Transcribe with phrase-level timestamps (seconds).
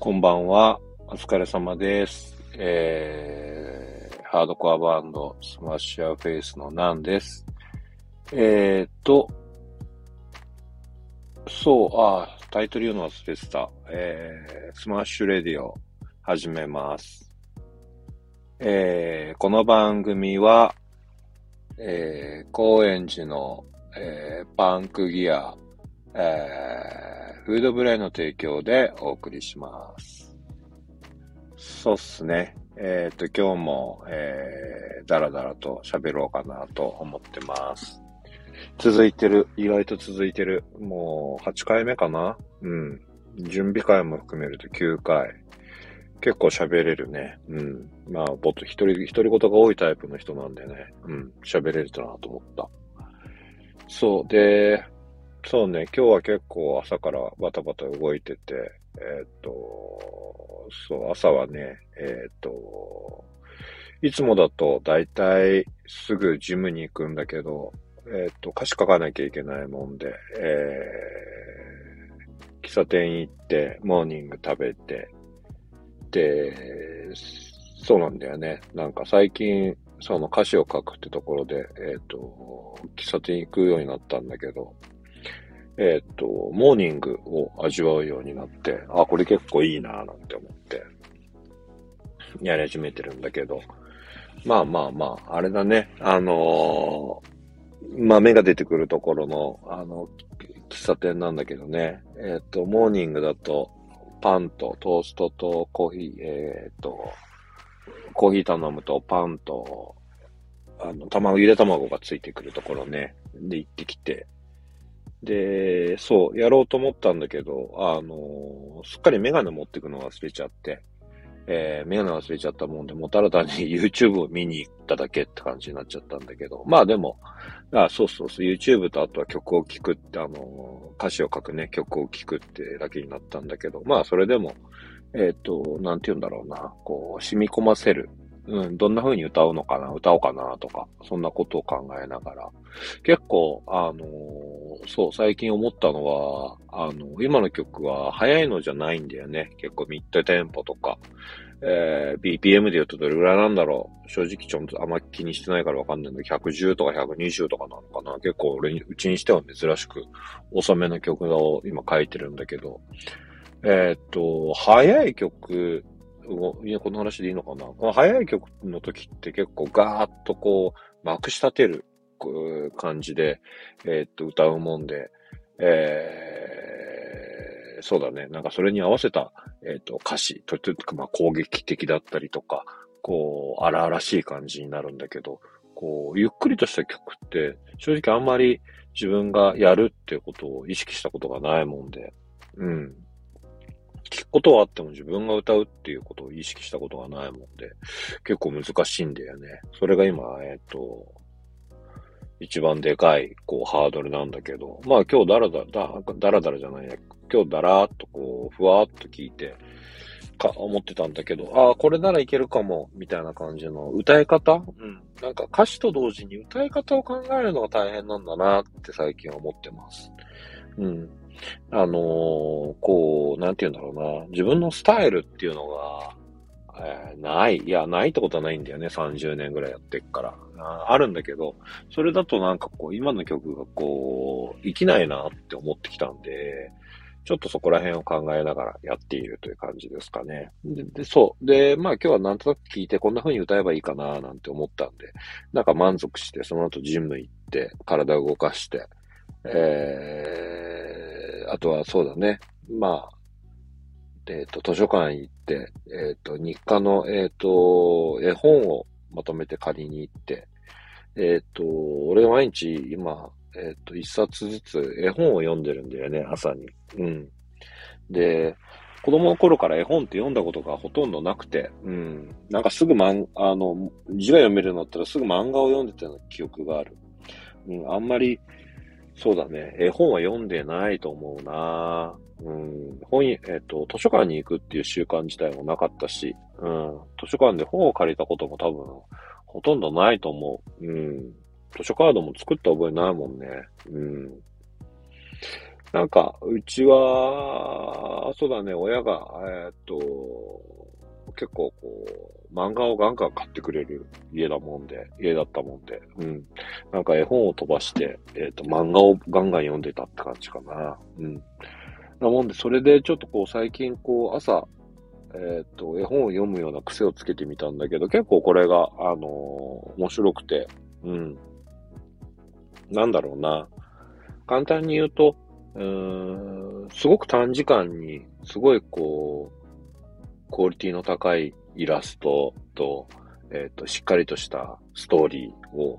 [0.00, 0.78] こんばんは。
[1.08, 2.36] お疲れ様です。
[2.54, 7.44] えー、ハードコアバンド、 Smash Your Face のナンです。
[8.32, 9.28] えーと、
[11.48, 13.68] そう、あ、タイトル言うの忘れてた。
[13.90, 15.74] えー、 Smash Radio、
[16.22, 17.32] 始めます。
[18.60, 20.76] えー、この番組は、
[21.76, 23.64] えー、高円寺の、
[23.96, 25.52] えー、パンクギア、
[26.14, 30.36] えー、フードブレイの提供でお送りします。
[31.56, 32.54] そうっすね。
[32.76, 38.02] えっ、と、今日も、えー、だらだらと喋ろうかなと思ってます。
[38.76, 39.48] 続いてる。
[39.56, 40.62] 意外と続いてる。
[40.78, 42.36] もう、8回目かな？
[42.60, 43.00] うん。
[43.38, 45.32] 準備会も含めると9回。
[46.20, 47.38] 結構喋れるね。
[47.48, 47.90] うん。
[48.10, 50.92] まあ、ぼっと一人、一人言が多いタイプの人なんでね。
[51.04, 51.32] うん。
[51.42, 52.68] 喋れるとなと思った。
[53.88, 54.28] そう。
[54.28, 54.84] で、
[55.46, 63.24] そうね、今日は結構朝からバタバタ動いてて、えーっと、そう、朝はね、えーっと、
[64.02, 67.72] いつもだと大体すぐジムに行くんだけど、
[68.06, 71.28] えーっと、歌詞書かなきゃいけないもんで、え、
[72.62, 75.08] 喫茶店行って、モーニング食べて、
[76.10, 78.60] で、そうなんだよね。
[78.74, 84.74] なんか最近、その歌詞を書くってところで、えっと、喫茶店行くようになったんだけど、
[85.78, 90.82] えっ、と、モーニングを味わうようになって、あ、これ結構いいなぁなんて思って、
[92.42, 93.60] やり始めてるんだけど、
[94.44, 97.38] まあまあまあ、あれだね、あのー
[97.96, 100.08] まあ目が出てくるところの、あの、
[100.68, 103.70] 喫茶店なんだけどね、えっ、と、モーニングだと、
[104.20, 107.12] パンとトーストとコーヒー、えっ、と、
[108.12, 109.94] コーヒー頼むとパンと、
[110.80, 114.26] あの、卵、ゆで卵がついてくるところね、で行ってきて、
[115.22, 120.82] で、そう、やろうと思ったんだけど、あのすっかりメガネ持ってくの忘れちゃって、
[121.46, 127.18] えー、メガネ忘れちゃったもんで、もただ単に YouTube を見に行っただけって感じになっちゃったんだけど、まあでも、
[127.72, 134.54] あそうそうそう、YouTube とあとは曲を聴くって、あの歌詞を書くね、曲を聴くってだけになったんだけど、まあそれでも、
[135.14, 138.10] えっ、と、なんて言うんだろうな、こう、染み込ませる。
[138.48, 142.48] うん、どんな風に歌うのかな、歌おうかなとか、そんなことを考えながら、
[143.02, 149.50] 結構、あのーそう、最近思ったのは、あの今の曲は速いのじゃないんだよね。
[149.58, 150.98] 結構ミッドテンポとか、
[151.60, 154.10] えー BPM で言うとどれぐらいなんだろう。
[154.10, 158.14] 正直ちょっとあんま気にしてないからわかんないんだけど、110とか120とかなのかな。
[158.20, 160.04] 結構俺に、うちにしては珍しく
[160.52, 162.80] 遅めの曲を今書いてるんだけど、
[163.64, 165.84] えーっと、速い曲、
[166.64, 167.64] いや、この話でいいのかな？
[167.66, 171.84] この速い曲の時って結構ガーッとこう、まくし立てる
[172.76, 173.40] 感じで、
[173.84, 175.10] えーっと、歌うもんで、
[175.60, 178.26] えー、そうだね。
[178.26, 182.64] なんかそれに合わせた、えーっと、歌詞、とというか、まあ、攻撃的だったりとか、
[183.02, 185.40] こう、荒々しい感じになるんだけど、
[185.74, 188.60] こう、ゆっくりとした曲って、正直あんまり
[188.94, 192.12] 自分がやるっていうことを意識したことがないもんで、
[192.56, 192.94] うん。
[194.10, 197.72] 聞くことはあっても自分が歌うっていうことを意識したことがないもんで、
[198.24, 199.60] 結構難しいんだよね。
[199.78, 201.12] それが今、えっ、と、
[202.40, 206.94] 一番でかい、こう、ハードルなんだけど、まあ今日だらだら、だだらだらじゃないや、
[207.32, 209.54] 今日だらーっとこう、ふわーっと聞いて、
[210.38, 214.62] か、思ってたんだけど、ああ、これならいけるかも、みたいな感じの歌い方？
[214.78, 215.02] うん。
[215.20, 220.12] なんか歌詞と同時に歌い方を考えるのが大変なんだなって最近思ってます。
[220.78, 221.10] うん。
[221.70, 224.26] あのーこう、なんて言うんだろうな。
[224.28, 226.14] 自分のスタイルっていうのが、
[226.80, 227.56] えーない。
[227.56, 228.86] いや、ないってことはないんだよね。
[228.86, 230.34] 30年ぐらいやってっから。
[230.58, 231.54] ああるんだけど、
[231.90, 236.70] それだとなんかこう、今の曲がこう、生きないなって思ってきたんで、
[237.28, 240.50] ちょっとそこら辺を考えながらやっているという感じですかね。
[240.64, 241.44] で、でそう。
[241.44, 245.12] で、まあ今日はなんとなく聞いてこんな風に歌えばいいかななんて思ったんで、
[245.52, 248.86] なんか満足して、その後ジム行って、体を動かして、
[249.44, 250.87] えー、
[251.48, 252.38] あとはそうだね。
[252.70, 253.18] まあ、
[254.26, 260.46] えっ、と、図書館行って、えっ、と、日課の、えっ、と、絵本をまとめて借りに行って、
[261.16, 266.68] えっ、と、俺毎日今、えっ、と、一冊ずつ絵本を読んでるんだよね、朝に。
[266.98, 267.28] うん。
[268.10, 268.54] で、
[269.02, 272.34] 子供の頃から絵本って読んだことがほとんどなくて、うん。
[272.50, 276.96] なんかすぐ漫、あの、字が読めるようになったらすぐ漫画を読んでたような記憶がある。
[277.68, 278.38] うん、あんまり、
[279.18, 282.98] そうだね、絵本は読んでないと思うなうん。
[283.02, 286.98] 本、えっ、と、図書館に行くっていう習慣自体もなかったし、うん。
[287.20, 288.86] 図書館で本を借りたことも多分、
[289.46, 290.86] ほとんどないと思う。
[290.86, 291.32] うん。
[291.76, 293.46] 図書カードも作った覚えないもんね。
[293.90, 294.40] うん。
[295.92, 299.26] なんか、うちは、そうだね、親が、
[299.66, 299.98] えっと、
[301.38, 306.44] 結構こう、漫画をガンガン買ってくれる家だもんで、家だったもんで、うん。
[306.92, 310.98] なんか絵本を飛ばして、えーっと、漫画をガンガン読んでたって感じかな。
[311.18, 311.42] うん。
[312.18, 314.66] なもんで、それでちょっとこう、最近こう、朝、
[315.32, 320.66] えーっと、絵本を読むような癖をつけてみたんだけど、結構これが、あのー面白くて、
[321.04, 321.38] うん。
[322.90, 323.68] なんだろうな。
[324.48, 325.36] 簡単に言うと、
[325.76, 329.57] うーん、すごく短時間に、すごいこう、
[330.50, 333.08] クオリティの高いイラストと、
[333.50, 335.98] えっ、と、しっかりとしたストーリーを、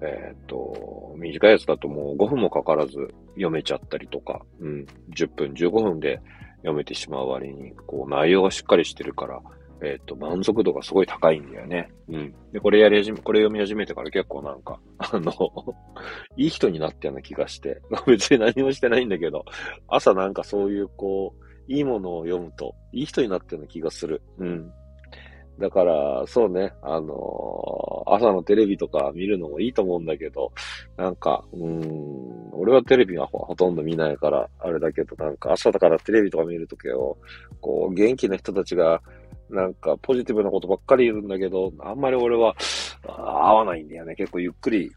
[0.00, 4.86] えっ、と、短いやつだともう5分もかからず読めちゃったりとか、うん、
[5.16, 6.20] 10分、15分で
[6.58, 9.40] 読めてしまう割に、こう、内容がしっかりしてるから、
[9.80, 11.88] えっ、と、満足度がすごい高いんだよね。
[12.08, 12.34] うん。
[12.52, 15.32] で、これやり始め、これ読み始めてから結構なんか、あの、
[16.36, 19.44] いい人になったような気がして、別に何もしてないんだけど、
[19.86, 24.20] 朝なんかそういうこう、いいものを読むと、いい人になったような気がする。
[24.38, 24.72] うん。
[25.58, 30.50] だから、そうね、あのー朝のテレビとか見るのもいいと思うんだけど、
[30.96, 37.18] なんか、うーん、俺はテレビはほとんど見ないから、あれだけど、なんか朝だからテレビとか見るときを、
[37.60, 39.02] こう、元気な人たちが、
[39.50, 42.54] なんかポジティブなことばっかり言うんだけど、あんまり俺は
[43.06, 44.14] 合わないんだよね。
[44.14, 44.90] 結構ゆっくり、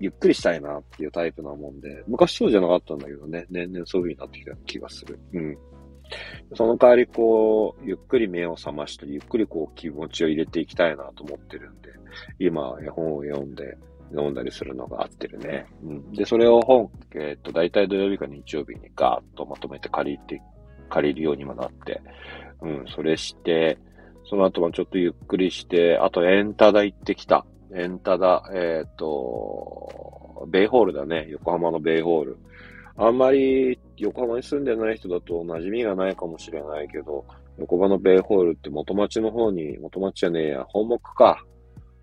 [0.00, 5.18] ゆっくりしたいなっていうタイプなもんで、昔そうじゃなかったんだけどね、年々そういう風になってきた気がする。
[5.34, 5.58] うん。
[6.54, 11.90] その代わりこう、ゆっくり目を覚ましたり、ゆっくりこう気持ちを入れていきたいなと思ってるんで、
[12.38, 13.76] 今絵本を読んで、
[14.10, 15.66] 読んだりするのが合ってるね。
[15.84, 16.12] うん。
[16.12, 20.42] で、それを本、えっ、と、大体土曜日か日曜日にガーッとまとめて借りて、
[20.88, 22.00] 借りるようにもなって、
[22.62, 23.78] うん、それして、
[24.24, 27.44] その後はちょっとゆっくりして、あとエンタダ行ってきた。
[27.74, 31.26] エンタダ、えっ、と、ベイホールだね。
[31.30, 32.38] 横浜のベイホール。
[32.98, 37.24] あんまり横浜に住んでない人だと馴染みがないかもしれないけど、
[37.58, 41.44] 横浜のベイホールって元町の方に、元町じゃねえや、本木か。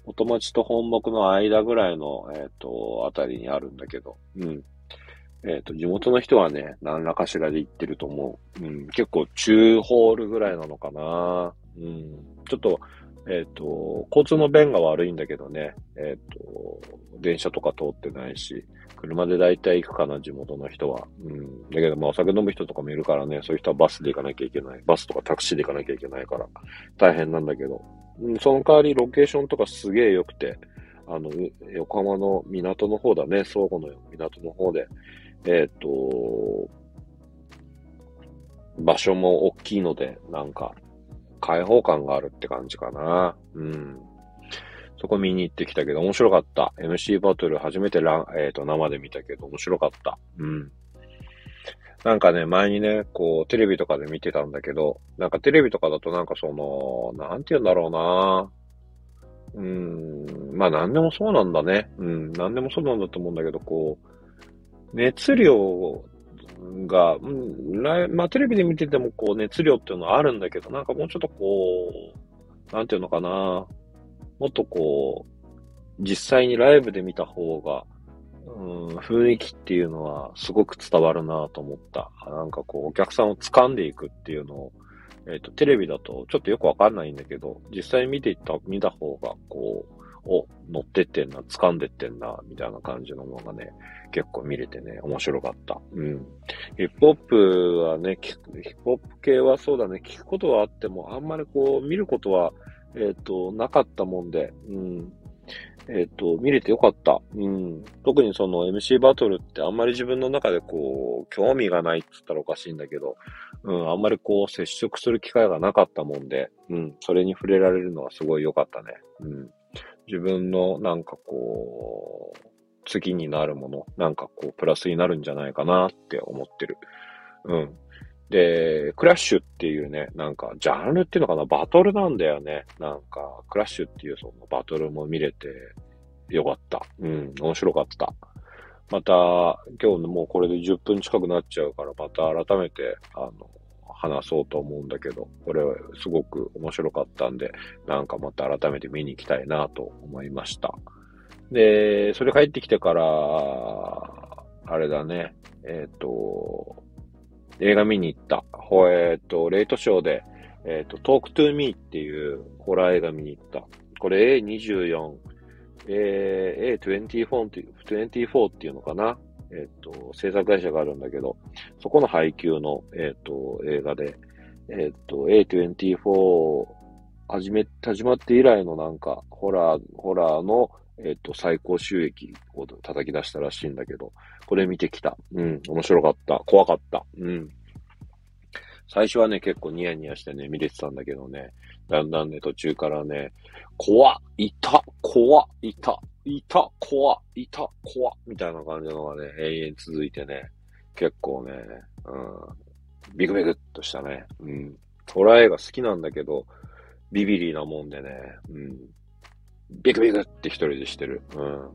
[0.05, 4.63] 元町と本木の間ぐらいの、えっ、と、あたりにあるんだけど、うん。
[5.43, 8.65] えっ、と、地元の人はね、何らかしらで行ってると思う。
[8.65, 8.87] うん。
[8.87, 11.53] 結構中ホールぐらいなのかな。
[11.77, 12.19] うん。
[12.47, 12.79] ちょっと、
[13.27, 16.81] えっ、と、交通の便が悪いんだけどね、えっ、と、
[17.19, 18.63] 電車とか通ってないし、
[18.95, 21.07] 車で大体行くかな、地元の人は。
[21.23, 21.69] うん。
[21.69, 24.81] だけど、まあ、お酒飲む人とかもいるからね、そういう人はバスで行かなきゃいけない。
[24.85, 26.47] バスとかタクシーで行かなきゃいけないから、
[26.97, 27.81] 大変なんだけど。
[28.19, 30.57] うん、その代わり、ロケーションとかすげえ良くて、
[31.07, 31.29] あの、
[31.71, 34.87] 横浜の港の方だね、倉庫の港の方で、
[35.45, 36.69] えっ、と、
[38.79, 40.73] 場所も大きいので、なんか、
[41.41, 43.35] 開放感があるって感じかな。
[43.53, 43.99] うん。
[45.05, 46.73] そこ見に行ってきたけど、面白かった。
[46.79, 50.17] MC バトル初めてラン、えっ、と、生で見たけど、面白かった。
[50.39, 50.71] うん。
[52.03, 58.49] なんかね、前にね、こう、テレビとかで見てたんだけど、なんかテレビとかだとなんかその、なんて言うんだろうな
[59.53, 61.87] うん、まあ何でもそうなんだね。
[61.99, 63.99] うん、何でもそうなんだと思うんだけど、こ
[64.91, 66.03] う、熱量
[66.87, 71.91] が、うん、まあテレビで見ててもこう熱量っていうのはあるんだけど、なんかもうちょっとこ
[72.71, 73.67] う、なんていうのかな
[74.39, 75.35] もっとこう、
[75.99, 77.85] 実際にライブで見た方が、
[78.47, 82.11] うん、雰囲気っていうのはすごく伝わるなと思った。
[82.29, 84.71] なんかこう、お客さんを掴んでいくっていうのを、
[85.27, 89.95] えっ、と、テレビだとちょっとよくわかんないんだけど、実際見ていった、見た方が、こう、
[90.27, 93.71] お、乗ってってんな、掴んでってんな、みたいな感じのものがね、
[94.11, 95.79] 結構見れてね、面白かった。
[95.93, 96.25] うん。
[96.77, 102.51] ヒップホップはね、ヒップホップ系はそうだね、聞くことはあっても、あんまりこう、見ることは、
[102.95, 105.13] えっ、と、なかったもんで、うん。
[105.87, 107.21] えっ、と、見れてよかった。
[107.35, 107.83] うん。
[108.03, 113.15] 特にその MC バトルってあんまり自分の中でこう、興味がないって言ったらおかしいんだけど、
[113.63, 118.93] うん、あんまりこう、接触する機会がなかったもんで、うん、それに触れられるのはすごい良かったね。
[119.19, 119.49] うん。
[120.07, 122.39] 自分のなんかこう、
[122.85, 126.77] 次になるもの、なんかこう、プラスになるんじゃないかなって思ってる。
[127.45, 127.77] うん。
[128.29, 132.65] で、クラッシュっていうね、なんか、ジャンルっていうのかな、バトルなんだよね。
[132.79, 135.47] なんか、クラッシュっていうそのバトルも見れて
[136.29, 136.81] よかった。
[136.99, 138.13] うん、面白かった。
[138.91, 139.13] また、
[139.81, 143.33] 今日もうこれで10分近くなっちゃうから、また改めて、あの、
[143.87, 147.51] 話そうと思うんだけど、これはすごく面白かったんで、
[147.87, 150.73] なんかまた改めて見に行きたいなと思いました。
[151.51, 153.03] で、それ帰ってきてから、
[154.67, 156.83] あれだね、えっ、と、
[157.59, 158.43] 映画見に行った。
[158.51, 160.23] ほえっ、と、レイトショーで、
[160.65, 163.65] えっ、と、Talk to Me っていうホラー映画見に行った。
[163.99, 165.13] これ A24、
[165.87, 169.17] えー A24 っていう、24っていうのかな？
[169.51, 171.37] えっ、と、制作会社があるんだけど、
[171.79, 174.17] そこの配給の、えっ、と、映画で、
[174.69, 176.65] えっ、と、A24
[177.27, 184.11] 始め、始まって以来のなんか、ホラー、ホラーの、えっ、と、最高収益を叩き出したらしいんだけど、
[184.45, 185.17] これ見てきた。
[185.33, 186.41] うん、面白かった。
[186.45, 187.05] 怖かった。
[187.17, 187.49] うん。
[188.87, 191.51] 最初はね、結構ニヤニヤしてね、見れてたんだけどね、
[191.89, 193.31] だんだんね、途中からね、
[193.77, 200.49] 怖いた怖いたいた怖いた怖みたいな感じのがね、永遠続いてね、
[200.95, 201.53] 結構ね、
[202.05, 204.75] うん、ビクビクっとしたね、うん。
[205.11, 206.45] ホラー映画好きなんだけど、
[207.11, 208.09] ビビリなもんでね、
[208.49, 208.77] うん。
[209.83, 211.21] ビクビクって一人でしてる。
[211.35, 211.69] うん。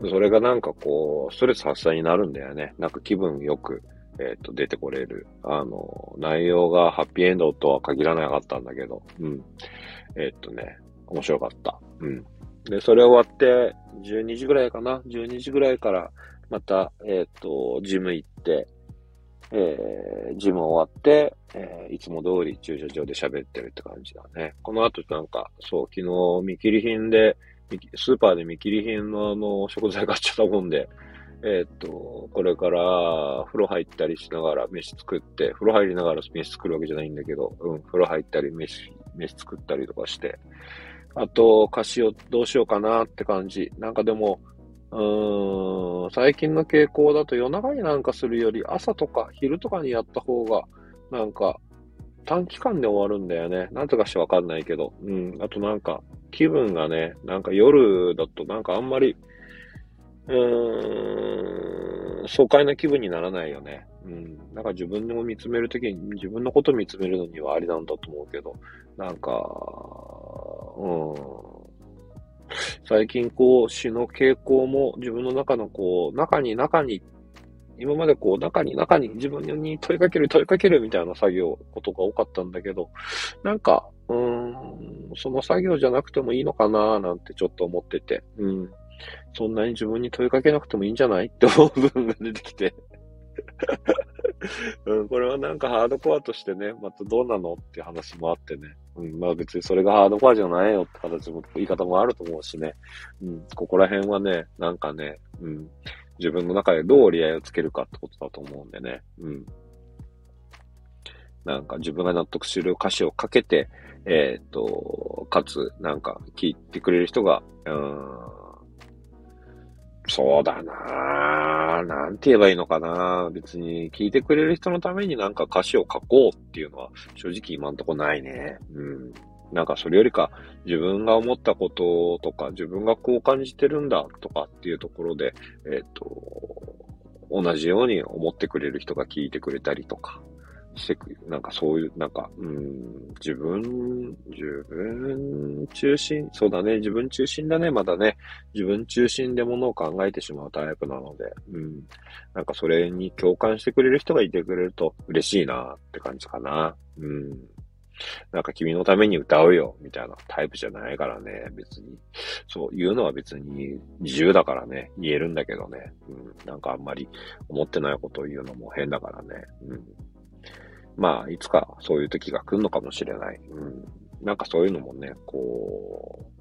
[0.00, 2.74] それがなんかこう、ストレス発散になるんだよね。
[2.78, 3.82] なんか気分よく、
[4.20, 5.26] えっ、ー、と、出てこれる。
[5.42, 9.42] あの、内容がハッピーエンドとは限らなかったんだけど、うん。
[10.16, 11.80] えっ、ー、とね、面白かった。
[12.00, 12.24] うん。
[12.64, 16.10] で、それ終わって、12時ぐらいかな ?12 時ぐらいから、
[16.50, 18.68] また、えっ、ー、と、ジム行って、
[19.50, 24.54] えー、ジム終わって、えー、いつも通り駐車場で喋ってるって感じだね。
[24.62, 27.36] この後なんか、そう、昨日見切り品で、
[27.94, 30.88] スーパーで見切り品のあの、食材買っちゃったもんで、
[31.44, 40.38] えっ、と、これから風呂入ったりしながら飯作って、風呂入りながら飯作るわけじゃないんだけど、うん、風呂入ったり飯、飯作ったりとかして、
[41.14, 43.70] あと、歌詞をどうしようかなって感じ。
[43.78, 44.40] なんかでも、
[44.90, 50.62] うーん、最近の傾向だと夜中になんかするより朝とか昼とかにやった方が、
[51.10, 51.58] なんか
[52.28, 53.68] 短期間で終わるんだよね。
[53.72, 54.92] なんとかしてわかんないけど。
[55.02, 55.38] うん。
[55.40, 59.16] あとなんか気分がね、なんか夜だとなんかあんまり
[60.28, 63.86] うーん、爽快な気分にならないよね。
[64.04, 64.38] うん。
[64.54, 68.54] なんか自分を見つめるときに、自分のことを見つめるのにはありなんだと思うけど、
[68.98, 69.32] なんか、
[70.76, 71.14] うん。
[72.86, 77.00] 最近こう、死の傾向も自分の中のこう、中に中に、
[77.78, 82.90] 今までこう、中に中に自分に問いかける問いかけるみたいな作業、ことが多かったんだけど、
[83.42, 84.54] なんか、うん、
[85.16, 88.70] その作業じゃなくてもいいのかななんてちょっと思ってて、うん。
[89.34, 92.74] そんなに自分に問いかけなくてもいいんじゃないって思う部分が出てきて
[94.86, 98.76] うん、これはなんかハードコアとしてね、またどうなのって話もあってね。
[98.96, 102.74] うん、まあ別にそれがハードコアじゃないよって形も、言い方もあると思うしね。
[103.22, 105.68] うん、ここら辺はね、なんかね、うん、
[106.18, 109.02] 自分の中でどう折り合いをつけるかってことだと思うんでね。
[109.20, 109.46] うん。
[111.44, 113.68] なんか自分が納得する歌詞をかけて、
[114.04, 118.28] えー、っと、かつ、なんか聞いてくれる人が、うん、
[120.08, 121.86] そうだなぁ。
[121.86, 128.58] なんて言えばいいのかな別に聞いてくれる人のためになんか歌詞を書こうっていうのは正直今んとこないね。
[128.74, 129.12] うん。
[129.52, 130.30] なんかそれよりか
[130.64, 135.34] 自分が思ったこととか自分がこう感じてるんだとかっていうところで、
[135.66, 136.08] えっ、ー、と、
[137.30, 140.20] 同じように思ってくれる人が聞いてくれたりとか、
[140.78, 148.16] してく、なんかそういう、なんか、うん、自分、自分中心、そうだね、自分中心だね、まだね、
[148.54, 151.82] 自分中心でものを考えてしまうタイプなので、うん、
[152.34, 156.74] なんかそれに共感してくれる人がいてくれると嬉しいなって感じかな。
[156.98, 157.38] うん。
[158.32, 161.98] なんか君のために歌うよ、みたいなタイプじゃないからね、別に。
[162.46, 165.92] そう、言うのは別に自由だからね、言えるんだけどね。
[166.08, 167.08] うん、なんかあんまり
[167.48, 169.44] 思ってないことを言うのも変だからね。
[169.66, 169.82] うん。
[170.96, 173.40] まあ、いつかそういう時が来るのかもしれない。
[173.50, 173.84] うん。
[174.20, 176.38] なんかそういうのもね、こう、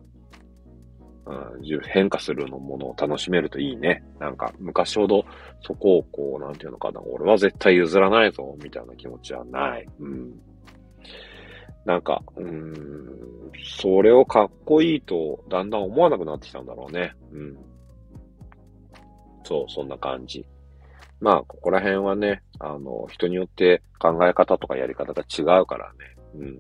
[1.30, 4.04] うん、変化するのものを楽しめるといいね。
[4.20, 5.26] なんか、昔ほど
[5.62, 9.88] そこをこう、なんていうのかな、俺は絶対譲らないぞ、みたいな気持ちはない。
[10.00, 10.40] うん。
[11.88, 17.14] なんか、うん、それをかっこいいと、だんだん思わなくなってきたんだろうね。
[17.32, 17.58] うん。
[19.46, 20.46] そう、そんな感じ。
[21.22, 26.00] まあ、ここら辺はね、あの、人によって考え方とかやり方が違うからね。
[26.36, 26.60] うん。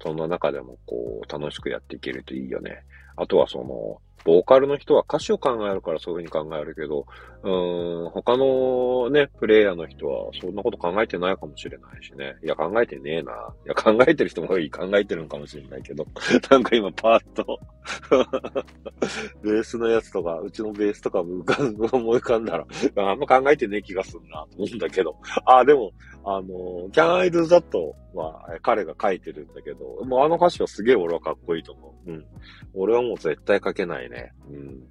[0.00, 2.84] そんな中でも、こう、楽しくやっていけるといいよね。
[3.16, 7.06] あとは、その、ボーカルの人は歌詞を考えるからそういうふうに考えるけど、
[7.42, 12.36] うーん、他のね、プレイヤーの人はそんなこと考えてないかもしれないしね。
[12.42, 13.32] いや、考えてねえな。
[13.64, 16.06] いや、考えてる人もいい、考えてるのかもしれないけど、
[16.50, 17.58] なんか今パーッと
[19.42, 25.92] ベースのやつとか、うちのベースとか浮かん、思い浮かんだら、あんま考えてねえ気がするなと思うんだけど、あ、でも、
[26.24, 27.64] あの、Can I Do That
[28.14, 32.10] は彼が書いてるんだけど、もうあの歌詞はすげえ俺はかっこいいと思う。
[32.10, 32.26] うん。
[32.74, 34.32] 俺はもう絶対書けないね。
[34.50, 34.82] うん。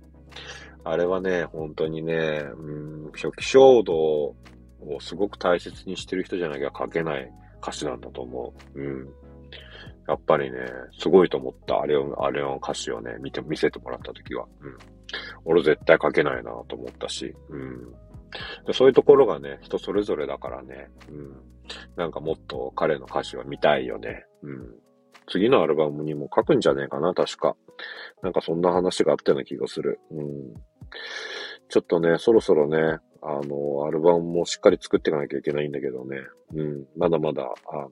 [0.84, 4.36] あれはね、本当にね、うん、初期衝動を
[5.00, 8.80] すごく大切にしてる人じゃなきゃ書けない歌詞なんだと思う。
[8.80, 9.10] うん。
[10.08, 10.58] やっぱりね、
[10.98, 11.82] すごいと思った。
[11.82, 14.48] あれを、あれの歌詞をね、見て、見せてもらったときは。
[14.62, 14.78] うん。
[15.46, 17.36] 俺絶対書けないなと思ったし。
[17.50, 17.92] うん。
[18.66, 20.90] でそういうところがね、人それぞれだからね。
[21.10, 21.36] うん。
[21.96, 24.26] なんかもっと彼の歌詞は見たいよね。
[24.42, 24.76] うん。
[25.30, 27.56] 次のアルバムにも書くんじゃねえかな、確か。
[28.22, 30.00] なんかそんな話があったような気がする。
[30.12, 30.54] うん。
[31.70, 36.18] ちょっとね、そろそろね、あの、アルバムもしっかり作っていかなきゃいけないんだけどね。
[36.56, 36.86] うん。
[36.98, 37.92] まだまだ、あの、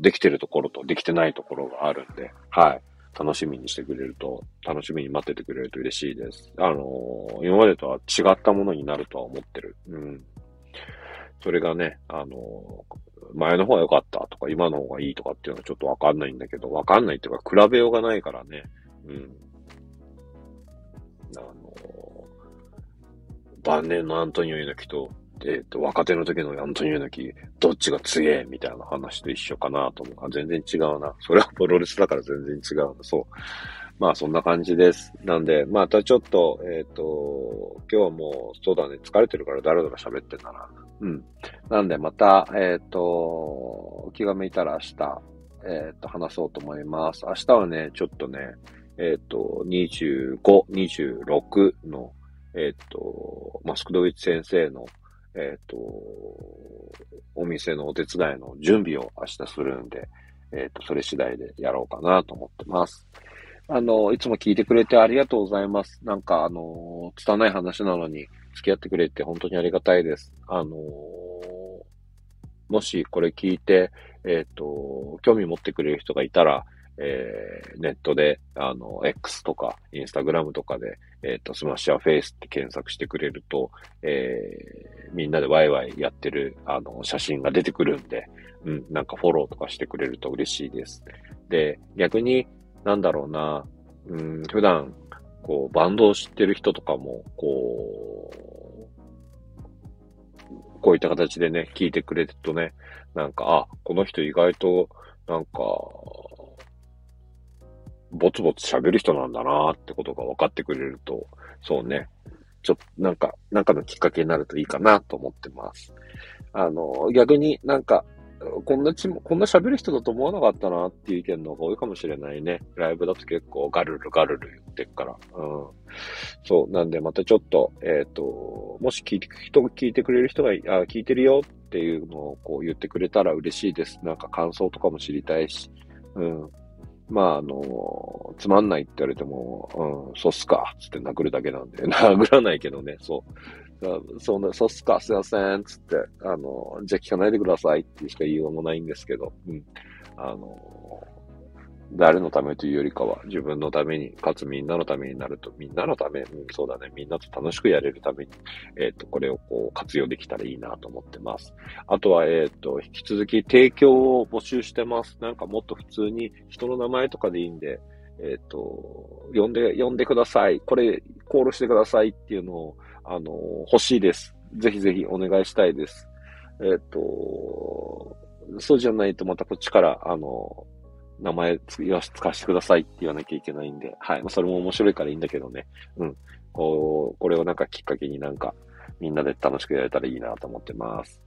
[0.00, 2.82] できてるところとできてないところがあるんで、はい。
[3.16, 6.52] 楽しみにしてくれると、楽しみに待っててくれると嬉しいです。
[6.58, 9.76] あの、今までとは違ったものになるとは思ってる。
[9.88, 10.24] うん。
[11.42, 12.84] それがね、あの、
[13.34, 18.64] 前の方が良かったとか、今の方がいいとかっていうのはちょっとわかんないんだけど、わかんないっていうか、比べようがないからね。
[19.06, 19.36] うん。
[21.36, 22.24] あの、
[23.62, 25.10] 晩年のアントニオ猪木と
[25.42, 30.30] えっ、と、若手の時のアントニオ猪木、どっちが強えみたいな話と一緒かなと思う。
[30.30, 31.12] 全然違うな。
[31.20, 32.94] それはプロレスだから全然違うな。
[33.02, 33.34] そう。
[33.98, 35.12] まあそんな感じです。
[35.22, 40.68] なんで、またちょっと、えっ、ー、と、今日はもう、そうだね、疲れてるからだらだら喋ってんだな。
[41.04, 41.24] うん。
[41.68, 45.22] なんでまた、えっ、ー、と、気が向いたら明日、
[45.66, 47.26] えっ、と、話そうと思います。
[47.26, 48.38] 明日はね、ちょっとね、
[48.96, 50.38] えっ、と、25、
[50.70, 52.10] 26の、
[52.54, 54.86] えっ、と、マスクドウィッチ先生の、
[55.34, 55.76] えっ、と、
[57.34, 60.08] お店のお手伝いの準備を明日するんで、
[60.52, 63.06] えっ、と、それ次第でやろうかなと思ってます。
[63.68, 66.00] あの、いつも聞いてくれてありがとうございます。
[66.02, 70.32] なんか、あの、拙い話なのに付き合ってくれて本当にありがたいです。
[70.48, 70.76] あの、
[72.68, 73.90] もしこれ聞いて、
[74.24, 76.64] えっ、ー、と、興味持ってくれる人がいたら、
[76.96, 83.70] えー、ネットで、あの、X とか、インスタグラムとかで、えっ、ー、と、 Smash Your Face って検索してくれると、
[84.02, 88.28] えー、みんなでワイワイやってる、あの、写真が出てくるんで、
[88.64, 91.04] うん、なんかフォローとかしてくれると嬉しいです。
[91.48, 92.46] で、逆に、
[92.84, 93.64] なんだろうな、
[94.06, 94.94] うん、普段、
[95.44, 98.34] こう、バンドを知ってる人とかも、こう、
[100.80, 102.72] こういった形でね、聞いてくれるとね、
[103.14, 104.88] なんか、あ、この人意外と、
[105.28, 105.60] なんか、
[108.10, 111.26] ぼつぼつ喋る人なんだなってことが分かってくれると、
[111.62, 112.08] そうね、
[112.62, 115.92] ちょっとなんか、なんかのきっかけになるといいかなと思ってます。
[116.52, 118.04] あの、逆になんか、
[118.64, 122.60] こんなちも、こんな喋る人だと思わなかったなっていう意見の方が多いかもしれないね。
[122.76, 125.16] ライブだと結構ガルルガルル言ってっから。
[125.34, 125.66] うん。
[126.44, 126.70] そう。
[126.70, 130.52] なんでまたちょっと、えっ、ー、と、もし聞いて、人、聞いてくれる人が、あ、
[130.84, 133.98] 聞いてるよっていうのをこう言ってくれたら嬉しいです。
[134.02, 135.70] なんか感想とかも知りたいし。
[136.14, 136.50] うん。
[137.08, 144.18] まあ、あの、つまんないって言われても、うん、そうっすか、つって殴るだけなんで、 殴らないけどね、そう。
[144.18, 149.62] そうね、そうっすか、すいません、つって、あの、じゃあ聞かないでくださいってしか言いようもないんですけど、うん。
[150.16, 150.48] あの、
[151.96, 158.30] 誰のためというよりかは、自分のために、かつみんなのためになると、みんなのため、うん、そうだね、みんなと楽しくやれるために、
[158.76, 161.54] えっ、ー、と、これをこう活用できたらいいなと思ってます。
[161.86, 165.16] あとは、えっ、ー、と、引き続き提供を募集してます。
[165.20, 167.78] なんかもっと普通に人の名前とかでいいんで、
[168.20, 168.58] えっ、ー、と、
[169.32, 170.60] 呼んで、呼んでください。
[170.60, 173.32] これ、コールしてくださいっていうのを、あの、
[173.72, 174.34] 欲しいです。
[174.56, 176.08] ぜひぜひお願いしたいです。
[176.60, 178.16] えっ、と、
[178.58, 180.66] そうじゃないとまたこっちから、あの、
[181.20, 184.22] 名前言わ使わせてくださいって言わなきゃいけないんで、はい。
[184.22, 185.66] まあ、それも面白いからいいんだけどね。
[185.96, 186.16] うん。
[186.52, 188.54] こう、これをなんかきっかけになんか、
[189.00, 191.20] みんなで楽しくやれたらいいなと思ってます。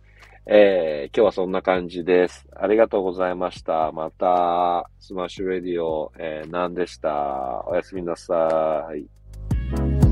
[0.45, 2.47] えー、今日はそんな感じです。
[2.56, 3.91] ありがとうございました。
[3.91, 7.66] また、 Smash Radio、えー、ナンでした。
[7.67, 10.07] おやすみなさい。